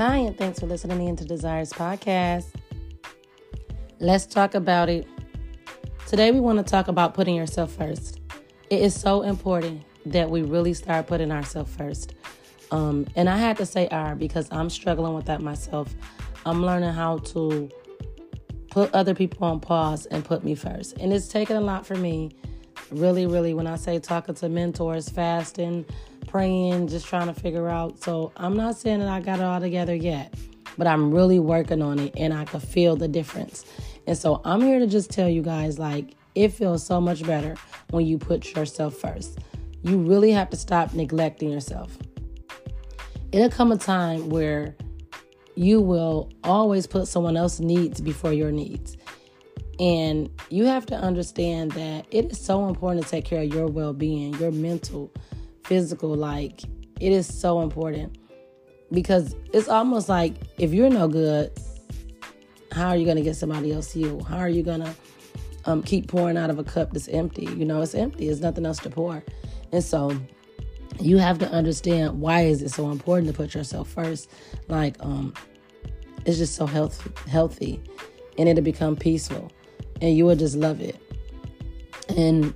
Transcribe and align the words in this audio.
Hi, 0.00 0.16
and 0.16 0.34
thanks 0.34 0.58
for 0.58 0.64
listening 0.64 1.08
in 1.08 1.16
to 1.16 1.26
Desires 1.26 1.74
Podcast. 1.74 2.46
Let's 3.98 4.24
talk 4.24 4.54
about 4.54 4.88
it. 4.88 5.06
Today, 6.06 6.30
we 6.30 6.40
want 6.40 6.56
to 6.56 6.64
talk 6.64 6.88
about 6.88 7.12
putting 7.12 7.34
yourself 7.34 7.72
first. 7.72 8.18
It 8.70 8.80
is 8.80 8.98
so 8.98 9.20
important 9.20 9.82
that 10.06 10.30
we 10.30 10.40
really 10.40 10.72
start 10.72 11.06
putting 11.06 11.30
ourselves 11.30 11.76
first. 11.76 12.14
Um, 12.70 13.08
and 13.14 13.28
I 13.28 13.36
had 13.36 13.58
to 13.58 13.66
say 13.66 13.88
"our" 13.88 14.14
because 14.14 14.48
I'm 14.50 14.70
struggling 14.70 15.12
with 15.12 15.26
that 15.26 15.42
myself. 15.42 15.94
I'm 16.46 16.64
learning 16.64 16.94
how 16.94 17.18
to 17.18 17.68
put 18.70 18.94
other 18.94 19.14
people 19.14 19.46
on 19.46 19.60
pause 19.60 20.06
and 20.06 20.24
put 20.24 20.42
me 20.42 20.54
first. 20.54 20.96
And 20.96 21.12
it's 21.12 21.28
taken 21.28 21.58
a 21.58 21.60
lot 21.60 21.84
for 21.84 21.94
me. 21.94 22.30
Really, 22.90 23.26
really, 23.26 23.52
when 23.52 23.66
I 23.66 23.76
say 23.76 23.98
talking 23.98 24.34
to 24.36 24.48
mentors, 24.48 25.10
fasting, 25.10 25.84
praying, 26.30 26.88
just 26.88 27.06
trying 27.06 27.26
to 27.26 27.34
figure 27.34 27.68
out. 27.68 28.02
So 28.02 28.32
I'm 28.36 28.56
not 28.56 28.76
saying 28.76 29.00
that 29.00 29.08
I 29.08 29.20
got 29.20 29.40
it 29.40 29.44
all 29.44 29.60
together 29.60 29.94
yet, 29.94 30.32
but 30.78 30.86
I'm 30.86 31.12
really 31.12 31.38
working 31.38 31.82
on 31.82 31.98
it 31.98 32.14
and 32.16 32.32
I 32.32 32.44
can 32.44 32.60
feel 32.60 32.96
the 32.96 33.08
difference. 33.08 33.64
And 34.06 34.16
so 34.16 34.40
I'm 34.44 34.60
here 34.60 34.78
to 34.78 34.86
just 34.86 35.10
tell 35.10 35.28
you 35.28 35.42
guys 35.42 35.78
like, 35.78 36.14
it 36.34 36.50
feels 36.50 36.86
so 36.86 37.00
much 37.00 37.24
better 37.24 37.56
when 37.90 38.06
you 38.06 38.16
put 38.16 38.54
yourself 38.54 38.94
first. 38.94 39.38
You 39.82 39.98
really 39.98 40.30
have 40.30 40.50
to 40.50 40.56
stop 40.56 40.94
neglecting 40.94 41.50
yourself. 41.50 41.96
It'll 43.32 43.50
come 43.50 43.72
a 43.72 43.76
time 43.76 44.28
where 44.28 44.76
you 45.56 45.80
will 45.80 46.30
always 46.44 46.86
put 46.86 47.08
someone 47.08 47.36
else's 47.36 47.60
needs 47.60 48.00
before 48.00 48.32
your 48.32 48.52
needs. 48.52 48.96
And 49.80 50.30
you 50.50 50.66
have 50.66 50.86
to 50.86 50.94
understand 50.94 51.72
that 51.72 52.06
it 52.10 52.32
is 52.32 52.40
so 52.40 52.68
important 52.68 53.04
to 53.04 53.10
take 53.10 53.24
care 53.24 53.42
of 53.42 53.52
your 53.52 53.66
well 53.66 53.92
being, 53.92 54.34
your 54.34 54.52
mental, 54.52 55.10
physical. 55.70 56.16
Like, 56.16 56.64
it 56.98 57.12
is 57.12 57.32
so 57.32 57.62
important 57.62 58.18
because 58.90 59.36
it's 59.52 59.68
almost 59.68 60.08
like 60.08 60.34
if 60.58 60.74
you're 60.74 60.90
no 60.90 61.06
good, 61.06 61.52
how 62.72 62.88
are 62.88 62.96
you 62.96 63.04
going 63.04 63.16
to 63.16 63.22
get 63.22 63.36
somebody 63.36 63.72
else 63.72 63.94
you? 63.94 64.20
How 64.28 64.38
are 64.38 64.48
you 64.48 64.64
going 64.64 64.80
to 64.80 64.94
um, 65.66 65.82
keep 65.84 66.08
pouring 66.08 66.36
out 66.36 66.50
of 66.50 66.58
a 66.58 66.64
cup 66.64 66.92
that's 66.92 67.06
empty? 67.06 67.44
You 67.44 67.64
know, 67.64 67.80
it's 67.82 67.94
empty, 67.94 68.26
there's 68.26 68.40
nothing 68.40 68.66
else 68.66 68.80
to 68.80 68.90
pour. 68.90 69.22
And 69.70 69.82
so, 69.82 70.20
you 70.98 71.18
have 71.18 71.38
to 71.38 71.48
understand 71.50 72.20
why 72.20 72.42
is 72.42 72.62
it 72.62 72.70
so 72.70 72.90
important 72.90 73.28
to 73.28 73.34
put 73.34 73.54
yourself 73.54 73.88
first 73.88 74.28
like 74.68 74.96
um 75.00 75.32
it's 76.26 76.36
just 76.36 76.54
so 76.56 76.66
health, 76.66 77.00
healthy 77.26 77.80
and 78.36 78.48
it'll 78.48 78.62
become 78.62 78.96
peaceful 78.96 79.50
and 80.02 80.14
you 80.14 80.26
will 80.26 80.36
just 80.36 80.56
love 80.56 80.80
it 80.80 81.00
and 82.18 82.52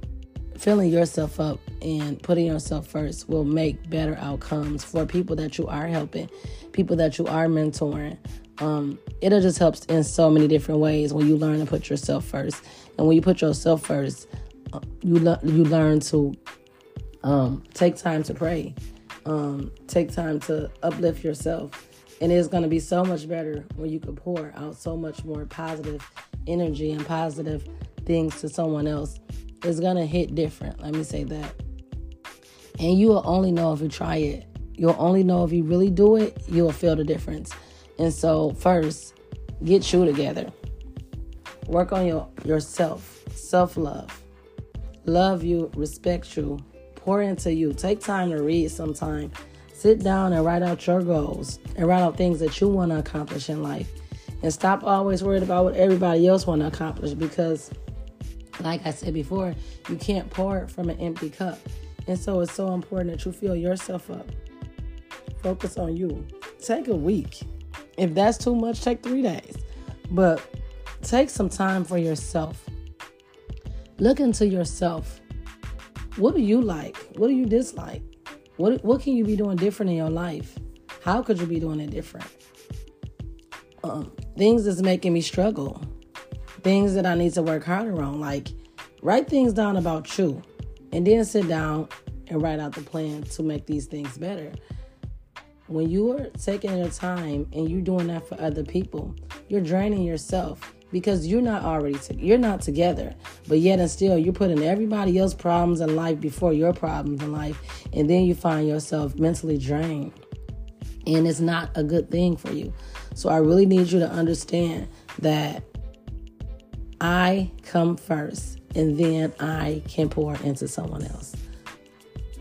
filling 0.58 0.90
yourself 0.90 1.40
up 1.40 1.58
and 1.84 2.20
putting 2.22 2.46
yourself 2.46 2.86
first 2.86 3.28
will 3.28 3.44
make 3.44 3.88
better 3.88 4.16
outcomes 4.20 4.82
for 4.82 5.06
people 5.06 5.36
that 5.36 5.58
you 5.58 5.66
are 5.68 5.86
helping 5.86 6.28
people 6.72 6.96
that 6.96 7.18
you 7.18 7.26
are 7.26 7.46
mentoring 7.46 8.18
um, 8.58 8.98
it'll 9.20 9.40
just 9.40 9.58
help 9.58 9.76
in 9.88 10.02
so 10.02 10.30
many 10.30 10.48
different 10.48 10.80
ways 10.80 11.12
when 11.12 11.28
you 11.28 11.36
learn 11.36 11.60
to 11.60 11.66
put 11.66 11.88
yourself 11.90 12.24
first 12.24 12.64
and 12.98 13.06
when 13.06 13.14
you 13.14 13.22
put 13.22 13.40
yourself 13.40 13.84
first 13.84 14.26
uh, 14.72 14.80
you, 15.02 15.18
le- 15.22 15.40
you 15.44 15.64
learn 15.64 16.00
to 16.00 16.34
um, 17.22 17.62
take 17.74 17.96
time 17.96 18.22
to 18.22 18.34
pray 18.34 18.74
um, 19.26 19.70
take 19.86 20.12
time 20.12 20.40
to 20.40 20.70
uplift 20.82 21.22
yourself 21.22 21.88
and 22.20 22.32
it's 22.32 22.48
going 22.48 22.62
to 22.62 22.68
be 22.68 22.80
so 22.80 23.04
much 23.04 23.28
better 23.28 23.64
when 23.76 23.90
you 23.90 24.00
can 24.00 24.16
pour 24.16 24.52
out 24.56 24.76
so 24.76 24.96
much 24.96 25.24
more 25.24 25.44
positive 25.44 26.08
energy 26.46 26.92
and 26.92 27.04
positive 27.06 27.66
things 28.04 28.40
to 28.40 28.48
someone 28.48 28.86
else. 28.86 29.18
It's 29.62 29.80
going 29.80 29.96
to 29.96 30.06
hit 30.06 30.34
different. 30.34 30.80
Let 30.80 30.94
me 30.94 31.04
say 31.04 31.24
that. 31.24 31.54
And 32.78 32.98
you 32.98 33.08
will 33.08 33.22
only 33.24 33.52
know 33.52 33.72
if 33.72 33.80
you 33.80 33.88
try 33.88 34.16
it. 34.16 34.46
You'll 34.72 34.96
only 34.98 35.22
know 35.22 35.44
if 35.44 35.52
you 35.52 35.62
really 35.62 35.90
do 35.90 36.16
it, 36.16 36.42
you'll 36.48 36.72
feel 36.72 36.96
the 36.96 37.04
difference. 37.04 37.52
And 37.98 38.12
so, 38.12 38.50
first, 38.54 39.14
get 39.62 39.92
you 39.92 40.04
together. 40.04 40.52
Work 41.68 41.92
on 41.92 42.06
your 42.06 42.28
yourself, 42.44 43.22
self-love. 43.32 44.20
Love 45.06 45.44
you, 45.44 45.70
respect 45.76 46.36
you, 46.36 46.58
pour 46.96 47.22
into 47.22 47.52
you. 47.52 47.72
Take 47.72 48.00
time 48.00 48.30
to 48.30 48.42
read 48.42 48.70
sometime 48.70 49.30
Sit 49.84 50.02
down 50.02 50.32
and 50.32 50.42
write 50.46 50.62
out 50.62 50.86
your 50.86 51.02
goals 51.02 51.58
and 51.76 51.86
write 51.86 52.00
out 52.00 52.16
things 52.16 52.40
that 52.40 52.58
you 52.58 52.68
want 52.68 52.90
to 52.90 52.98
accomplish 52.98 53.50
in 53.50 53.62
life. 53.62 53.90
And 54.42 54.50
stop 54.50 54.82
always 54.82 55.22
worried 55.22 55.42
about 55.42 55.64
what 55.64 55.74
everybody 55.74 56.26
else 56.26 56.46
want 56.46 56.62
to 56.62 56.68
accomplish 56.68 57.12
because 57.12 57.70
like 58.60 58.86
I 58.86 58.92
said 58.92 59.12
before, 59.12 59.54
you 59.90 59.96
can't 59.96 60.30
pour 60.30 60.68
from 60.68 60.88
an 60.88 60.98
empty 61.00 61.28
cup. 61.28 61.58
And 62.06 62.18
so 62.18 62.40
it's 62.40 62.52
so 62.52 62.74
important 62.74 63.12
that 63.12 63.24
you 63.24 63.32
fill 63.32 63.56
yourself 63.56 64.10
up. 64.10 64.28
Focus 65.42 65.78
on 65.78 65.96
you. 65.96 66.26
Take 66.60 66.88
a 66.88 66.96
week. 66.96 67.40
If 67.96 68.14
that's 68.14 68.38
too 68.38 68.54
much, 68.54 68.82
take 68.82 69.02
three 69.02 69.22
days. 69.22 69.56
But 70.10 70.44
take 71.02 71.30
some 71.30 71.48
time 71.48 71.84
for 71.84 71.98
yourself. 71.98 72.64
Look 73.98 74.20
into 74.20 74.46
yourself. 74.46 75.20
What 76.16 76.34
do 76.34 76.42
you 76.42 76.60
like? 76.60 76.96
What 77.16 77.28
do 77.28 77.34
you 77.34 77.46
dislike? 77.46 78.02
What 78.56 78.84
what 78.84 79.02
can 79.02 79.16
you 79.16 79.24
be 79.24 79.36
doing 79.36 79.56
different 79.56 79.90
in 79.90 79.96
your 79.96 80.10
life? 80.10 80.58
How 81.02 81.22
could 81.22 81.38
you 81.38 81.46
be 81.46 81.58
doing 81.58 81.80
it 81.80 81.90
different? 81.90 82.26
Um, 83.82 84.12
things 84.36 84.64
that's 84.64 84.80
making 84.80 85.12
me 85.12 85.20
struggle. 85.20 85.82
Things 86.62 86.94
that 86.94 87.04
I 87.04 87.14
need 87.14 87.34
to 87.34 87.42
work 87.42 87.64
harder 87.64 88.00
on. 88.02 88.20
Like 88.20 88.48
write 89.02 89.28
things 89.28 89.52
down 89.52 89.76
about 89.76 90.16
you, 90.16 90.40
and 90.94 91.04
then 91.04 91.24
sit 91.24 91.48
down 91.48 91.88
and 92.28 92.40
write 92.40 92.60
out 92.60 92.72
the 92.72 92.80
plan 92.80 93.24
to 93.24 93.42
make 93.42 93.66
these 93.66 93.86
things 93.86 94.16
better. 94.16 94.52
When 95.66 95.90
you 95.90 96.12
are 96.12 96.26
taking 96.30 96.78
your 96.78 96.88
time 96.88 97.48
and 97.52 97.68
you're 97.68 97.82
doing 97.82 98.06
that 98.06 98.28
for 98.28 98.40
other 98.40 98.62
people, 98.62 99.14
you're 99.48 99.60
draining 99.60 100.04
yourself 100.04 100.72
because 100.92 101.26
you're 101.26 101.42
not 101.42 101.64
already 101.64 101.98
to, 101.98 102.14
you're 102.14 102.38
not 102.38 102.60
together 102.60 103.12
but 103.48 103.58
yet 103.58 103.80
and 103.80 103.90
still 103.90 104.16
you're 104.16 104.32
putting 104.32 104.62
everybody 104.62 105.18
else's 105.18 105.34
problems 105.34 105.80
in 105.80 105.96
life 105.96 106.20
before 106.20 106.52
your 106.52 106.72
problems 106.72 107.20
in 107.20 107.32
life 107.32 107.60
and 107.92 108.08
then 108.08 108.22
you 108.22 108.32
find 108.32 108.68
yourself 108.68 109.18
mentally 109.18 109.58
drained 109.58 110.12
and 111.08 111.26
it's 111.26 111.40
not 111.40 111.68
a 111.74 111.82
good 111.82 112.08
thing 112.12 112.36
for 112.36 112.52
you 112.52 112.72
so 113.14 113.28
i 113.28 113.38
really 113.38 113.66
need 113.66 113.90
you 113.90 113.98
to 113.98 114.08
understand 114.08 114.86
that 115.18 115.64
i 117.00 117.50
come 117.64 117.96
first 117.96 118.60
and 118.74 118.98
then 118.98 119.32
i 119.40 119.82
can 119.88 120.08
pour 120.08 120.34
into 120.36 120.68
someone 120.68 121.04
else 121.06 121.34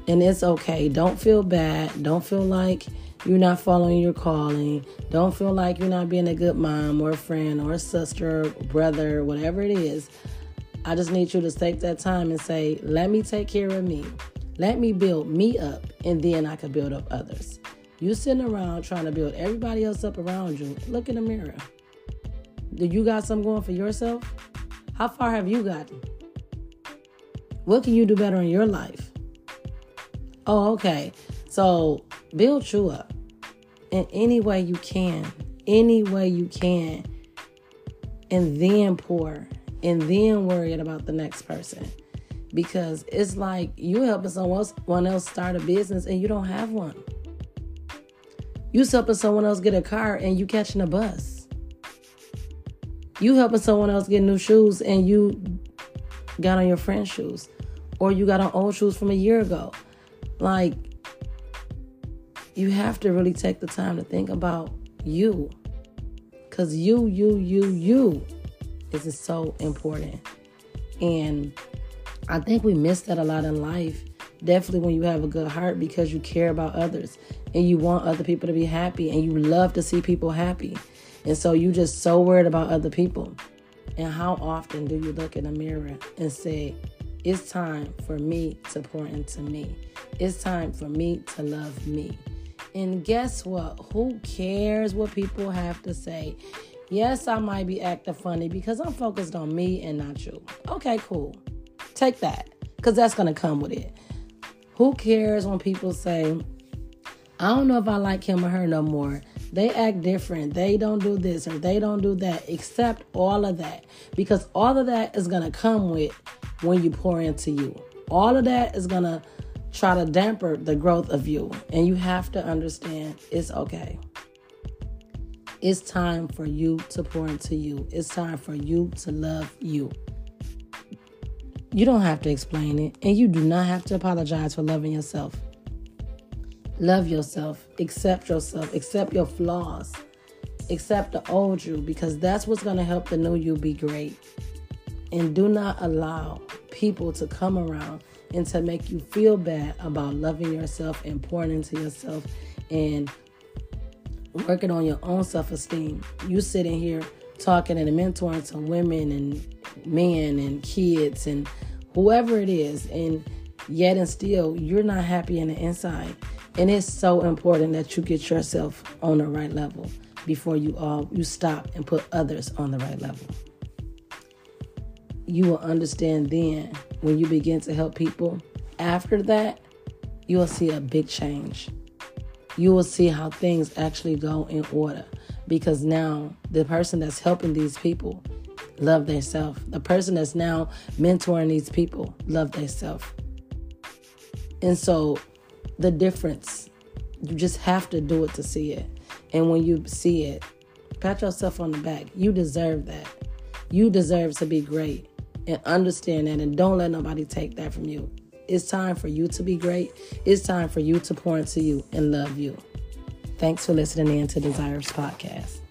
and 0.07 0.21
it's 0.21 0.43
okay 0.43 0.89
don't 0.89 1.19
feel 1.19 1.43
bad 1.43 1.91
don't 2.03 2.25
feel 2.25 2.43
like 2.43 2.85
you're 3.25 3.37
not 3.37 3.61
following 3.61 3.99
your 3.99 4.11
calling. 4.11 4.85
Don't 5.09 5.33
feel 5.33 5.53
like 5.53 5.79
you're 5.79 5.87
not 5.87 6.09
being 6.09 6.27
a 6.27 6.35
good 6.35 6.57
mom 6.57 7.01
or 7.01 7.11
a 7.11 7.17
friend 7.17 7.61
or 7.61 7.71
a 7.71 7.79
sister, 7.79 8.41
or 8.41 8.49
brother, 8.65 9.23
whatever 9.23 9.61
it 9.61 9.71
is. 9.71 10.09
I 10.83 10.95
just 10.95 11.09
need 11.09 11.33
you 11.33 11.39
to 11.39 11.51
take 11.51 11.79
that 11.79 11.99
time 11.99 12.31
and 12.31 12.41
say, 12.41 12.79
let 12.83 13.09
me 13.09 13.21
take 13.21 13.47
care 13.47 13.69
of 13.69 13.85
me. 13.85 14.03
Let 14.57 14.77
me 14.77 14.91
build 14.91 15.29
me 15.29 15.57
up, 15.57 15.85
and 16.03 16.21
then 16.21 16.45
I 16.45 16.57
can 16.57 16.73
build 16.73 16.91
up 16.91 17.07
others. 17.11 17.59
You 17.99 18.13
sitting 18.13 18.43
around 18.43 18.83
trying 18.83 19.05
to 19.05 19.11
build 19.11 19.33
everybody 19.35 19.85
else 19.85 20.03
up 20.03 20.17
around 20.17 20.59
you. 20.59 20.75
Look 20.89 21.07
in 21.07 21.15
the 21.15 21.21
mirror. 21.21 21.55
Do 22.75 22.85
you 22.85 23.05
got 23.05 23.23
something 23.23 23.45
going 23.45 23.61
for 23.61 23.71
yourself? 23.71 24.21
How 24.95 25.07
far 25.07 25.31
have 25.31 25.47
you 25.47 25.63
gotten? 25.63 26.01
What 27.65 27.83
can 27.83 27.93
you 27.93 28.05
do 28.05 28.15
better 28.15 28.37
in 28.37 28.49
your 28.49 28.65
life? 28.65 29.11
Oh, 30.45 30.73
okay. 30.73 31.13
So 31.49 32.03
build 32.35 32.71
you 32.71 32.89
up 32.89 33.13
in 33.91 34.05
any 34.11 34.39
way 34.39 34.59
you 34.59 34.75
can, 34.75 35.31
any 35.67 36.03
way 36.03 36.27
you 36.27 36.47
can, 36.47 37.05
and 38.31 38.57
then 38.57 38.97
pour, 38.97 39.47
and 39.83 40.01
then 40.01 40.47
worry 40.47 40.73
about 40.73 41.05
the 41.05 41.11
next 41.11 41.43
person. 41.43 41.89
Because 42.53 43.05
it's 43.07 43.37
like 43.37 43.71
you 43.77 44.01
helping 44.01 44.29
someone 44.29 45.07
else, 45.07 45.29
start 45.29 45.55
a 45.55 45.59
business 45.59 46.05
and 46.05 46.21
you 46.21 46.27
don't 46.27 46.45
have 46.45 46.71
one. 46.71 46.95
You 48.71 48.83
helping 48.85 49.15
someone 49.15 49.45
else 49.45 49.59
get 49.59 49.73
a 49.73 49.81
car 49.81 50.15
and 50.15 50.37
you 50.37 50.45
catching 50.45 50.81
a 50.81 50.87
bus. 50.87 51.47
You 53.19 53.35
helping 53.35 53.59
someone 53.59 53.89
else 53.89 54.07
get 54.07 54.21
new 54.21 54.37
shoes 54.37 54.81
and 54.81 55.07
you 55.07 55.52
got 56.41 56.57
on 56.57 56.67
your 56.67 56.77
friend's 56.77 57.09
shoes. 57.09 57.49
Or 57.99 58.11
you 58.11 58.25
got 58.25 58.41
on 58.41 58.51
old 58.51 58.75
shoes 58.75 58.97
from 58.97 59.11
a 59.11 59.15
year 59.15 59.39
ago. 59.39 59.71
Like 60.39 60.73
you 62.55 62.69
have 62.71 62.99
to 63.01 63.11
really 63.11 63.33
take 63.33 63.59
the 63.59 63.67
time 63.67 63.97
to 63.97 64.03
think 64.03 64.29
about 64.29 64.73
you. 65.03 65.49
Because 66.49 66.75
you, 66.75 67.07
you, 67.07 67.37
you, 67.37 67.65
you 67.65 68.25
is 68.93 69.19
so 69.19 69.55
important. 69.59 70.21
And 71.01 71.51
I 72.29 72.39
think 72.39 72.63
we 72.63 72.73
miss 72.73 73.01
that 73.01 73.17
a 73.17 73.23
lot 73.23 73.43
in 73.43 73.61
life. 73.61 74.03
Definitely 74.43 74.81
when 74.81 74.95
you 74.95 75.03
have 75.03 75.23
a 75.23 75.27
good 75.27 75.47
heart 75.47 75.79
because 75.79 76.13
you 76.13 76.19
care 76.19 76.49
about 76.49 76.75
others 76.75 77.17
and 77.55 77.67
you 77.67 77.77
want 77.77 78.05
other 78.05 78.23
people 78.23 78.47
to 78.47 78.53
be 78.53 78.65
happy 78.65 79.09
and 79.09 79.23
you 79.23 79.31
love 79.31 79.73
to 79.73 79.81
see 79.81 80.01
people 80.01 80.31
happy. 80.31 80.77
And 81.25 81.37
so 81.37 81.53
you 81.53 81.71
just 81.71 82.01
so 82.01 82.21
worried 82.21 82.45
about 82.45 82.69
other 82.69 82.89
people. 82.89 83.35
And 83.97 84.11
how 84.11 84.33
often 84.41 84.85
do 84.85 84.95
you 84.95 85.13
look 85.13 85.35
in 85.35 85.43
the 85.43 85.51
mirror 85.51 85.97
and 86.17 86.31
say, 86.31 86.75
it's 87.23 87.49
time 87.49 87.93
for 88.05 88.17
me 88.17 88.57
to 88.71 88.81
pour 88.81 89.05
into 89.05 89.41
me. 89.41 89.75
It's 90.19 90.41
time 90.41 90.73
for 90.73 90.89
me 90.89 91.23
to 91.35 91.43
love 91.43 91.87
me. 91.87 92.17
And 92.75 93.05
guess 93.05 93.45
what? 93.45 93.79
Who 93.93 94.19
cares 94.23 94.93
what 94.93 95.11
people 95.11 95.49
have 95.49 95.81
to 95.83 95.93
say? 95.93 96.35
Yes, 96.89 97.27
I 97.27 97.39
might 97.39 97.65
be 97.65 97.81
acting 97.81 98.13
funny 98.13 98.49
because 98.49 98.79
I'm 98.79 98.93
focused 98.93 99.35
on 99.35 99.55
me 99.55 99.83
and 99.83 99.97
not 99.97 100.25
you. 100.25 100.43
Okay, 100.67 100.97
cool. 100.97 101.35
Take 101.93 102.19
that 102.19 102.49
because 102.75 102.95
that's 102.95 103.15
going 103.15 103.33
to 103.33 103.39
come 103.39 103.59
with 103.59 103.71
it. 103.71 103.95
Who 104.75 104.93
cares 104.93 105.45
when 105.45 105.59
people 105.59 105.93
say, 105.93 106.37
I 107.39 107.47
don't 107.49 107.67
know 107.67 107.77
if 107.77 107.87
I 107.87 107.97
like 107.97 108.23
him 108.23 108.43
or 108.43 108.49
her 108.49 108.67
no 108.67 108.81
more. 108.81 109.21
They 109.53 109.69
act 109.69 110.01
different. 110.01 110.55
They 110.55 110.77
don't 110.77 110.97
do 110.97 111.15
this 111.15 111.47
or 111.47 111.59
they 111.59 111.79
don't 111.79 112.01
do 112.01 112.15
that. 112.15 112.49
Accept 112.49 113.03
all 113.13 113.45
of 113.45 113.59
that 113.59 113.85
because 114.15 114.47
all 114.55 114.79
of 114.79 114.87
that 114.87 115.15
is 115.15 115.27
going 115.27 115.43
to 115.43 115.51
come 115.51 115.91
with 115.91 116.11
when 116.61 116.83
you 116.83 116.89
pour 116.89 117.21
into 117.21 117.51
you. 117.51 117.79
All 118.09 118.35
of 118.35 118.45
that 118.45 118.75
is 118.75 118.87
going 118.87 119.03
to 119.03 119.21
try 119.71 119.93
to 119.93 120.05
damper 120.09 120.57
the 120.57 120.75
growth 120.75 121.09
of 121.09 121.27
you. 121.27 121.51
And 121.71 121.85
you 121.85 121.93
have 121.93 122.31
to 122.31 122.43
understand 122.43 123.19
it's 123.31 123.51
okay. 123.51 123.99
It's 125.61 125.81
time 125.81 126.27
for 126.27 126.45
you 126.45 126.79
to 126.89 127.03
pour 127.03 127.27
into 127.27 127.55
you. 127.55 127.87
It's 127.91 128.09
time 128.09 128.37
for 128.37 128.55
you 128.55 128.91
to 128.97 129.11
love 129.11 129.55
you. 129.59 129.91
You 131.71 131.85
don't 131.85 132.01
have 132.01 132.21
to 132.21 132.29
explain 132.29 132.77
it, 132.79 132.97
and 133.01 133.15
you 133.15 133.27
do 133.27 133.43
not 133.43 133.65
have 133.65 133.83
to 133.85 133.95
apologize 133.95 134.55
for 134.55 134.61
loving 134.61 134.91
yourself. 134.91 135.35
Love 136.83 137.07
yourself, 137.07 137.65
accept 137.79 138.27
yourself, 138.27 138.73
accept 138.73 139.13
your 139.13 139.25
flaws, 139.25 139.93
accept 140.69 141.13
the 141.13 141.31
old 141.31 141.63
you, 141.63 141.77
because 141.77 142.19
that's 142.19 142.45
what's 142.45 142.61
going 142.61 142.75
to 142.75 142.83
help 142.83 143.07
the 143.07 143.15
new 143.15 143.35
you 143.35 143.55
be 143.55 143.71
great. 143.71 144.17
And 145.13 145.33
do 145.33 145.47
not 145.47 145.77
allow 145.79 146.41
people 146.71 147.13
to 147.13 147.25
come 147.25 147.57
around 147.57 148.03
and 148.33 148.45
to 148.47 148.61
make 148.61 148.89
you 148.89 148.99
feel 148.99 149.37
bad 149.37 149.75
about 149.79 150.15
loving 150.15 150.51
yourself 150.51 151.05
and 151.05 151.23
pouring 151.23 151.51
into 151.51 151.79
yourself 151.79 152.25
and 152.69 153.09
working 154.45 154.69
on 154.69 154.85
your 154.85 154.99
own 155.03 155.23
self 155.23 155.53
esteem. 155.53 156.03
You 156.27 156.41
sitting 156.41 156.81
here 156.81 157.01
talking 157.39 157.77
and 157.77 157.87
mentoring 157.97 158.45
to 158.49 158.57
women 158.57 159.09
and 159.13 159.85
men 159.85 160.37
and 160.37 160.61
kids 160.63 161.27
and 161.27 161.47
whoever 161.95 162.39
it 162.39 162.49
is, 162.49 162.87
and 162.87 163.23
yet 163.69 163.95
and 163.95 164.09
still 164.09 164.57
you're 164.57 164.83
not 164.83 165.05
happy 165.05 165.39
in 165.39 165.47
the 165.47 165.55
inside. 165.55 166.13
And 166.57 166.69
it's 166.69 166.91
so 166.91 167.21
important 167.21 167.73
that 167.73 167.97
you 167.97 168.03
get 168.03 168.29
yourself 168.29 168.83
on 169.01 169.17
the 169.17 169.27
right 169.27 169.51
level 169.51 169.89
before 170.25 170.55
you 170.55 170.77
all 170.77 171.09
you 171.11 171.23
stop 171.23 171.67
and 171.75 171.85
put 171.85 172.05
others 172.11 172.51
on 172.57 172.71
the 172.71 172.77
right 172.79 173.01
level. 173.01 173.27
You 175.25 175.45
will 175.45 175.57
understand 175.59 176.29
then 176.29 176.71
when 177.01 177.17
you 177.17 177.27
begin 177.27 177.59
to 177.61 177.73
help 177.73 177.95
people. 177.95 178.39
After 178.79 179.21
that, 179.23 179.59
you 180.27 180.37
will 180.37 180.47
see 180.47 180.69
a 180.69 180.79
big 180.79 181.07
change 181.07 181.69
you 182.57 182.71
will 182.71 182.83
see 182.83 183.07
how 183.07 183.29
things 183.29 183.75
actually 183.77 184.15
go 184.15 184.45
in 184.49 184.65
order 184.71 185.05
because 185.47 185.83
now 185.83 186.35
the 186.51 186.65
person 186.65 186.99
that's 186.99 187.19
helping 187.19 187.53
these 187.53 187.77
people 187.77 188.23
love 188.79 189.07
themselves. 189.07 189.59
The 189.67 189.79
person 189.79 190.15
that's 190.15 190.35
now 190.35 190.69
mentoring 190.99 191.49
these 191.49 191.69
people 191.69 192.15
love 192.27 192.51
themselves. 192.51 193.05
And 194.61 194.77
so 194.77 195.17
the 195.79 195.91
difference, 195.91 196.69
you 197.21 197.35
just 197.35 197.57
have 197.57 197.89
to 197.91 198.01
do 198.01 198.23
it 198.23 198.33
to 198.33 198.43
see 198.43 198.73
it. 198.73 198.85
And 199.33 199.49
when 199.49 199.63
you 199.63 199.83
see 199.85 200.25
it, 200.25 200.43
pat 200.99 201.21
yourself 201.21 201.59
on 201.59 201.71
the 201.71 201.77
back. 201.79 202.07
You 202.15 202.31
deserve 202.31 202.85
that. 202.85 203.07
You 203.71 203.89
deserve 203.89 204.33
to 204.37 204.45
be 204.45 204.61
great 204.61 205.09
and 205.47 205.59
understand 205.65 206.27
that 206.27 206.39
and 206.39 206.55
don't 206.55 206.77
let 206.77 206.91
nobody 206.91 207.25
take 207.25 207.55
that 207.55 207.73
from 207.73 207.85
you. 207.85 208.09
It's 208.47 208.67
time 208.67 208.95
for 208.95 209.07
you 209.07 209.27
to 209.29 209.43
be 209.43 209.55
great. 209.55 209.91
It's 210.25 210.43
time 210.43 210.69
for 210.69 210.79
you 210.79 210.99
to 210.99 211.13
pour 211.13 211.39
into 211.39 211.61
you 211.61 211.83
and 211.91 212.11
love 212.11 212.37
you. 212.37 212.57
Thanks 213.37 213.65
for 213.65 213.73
listening 213.73 214.19
in 214.19 214.27
to 214.27 214.39
Desires 214.39 214.87
Podcast. 214.87 215.62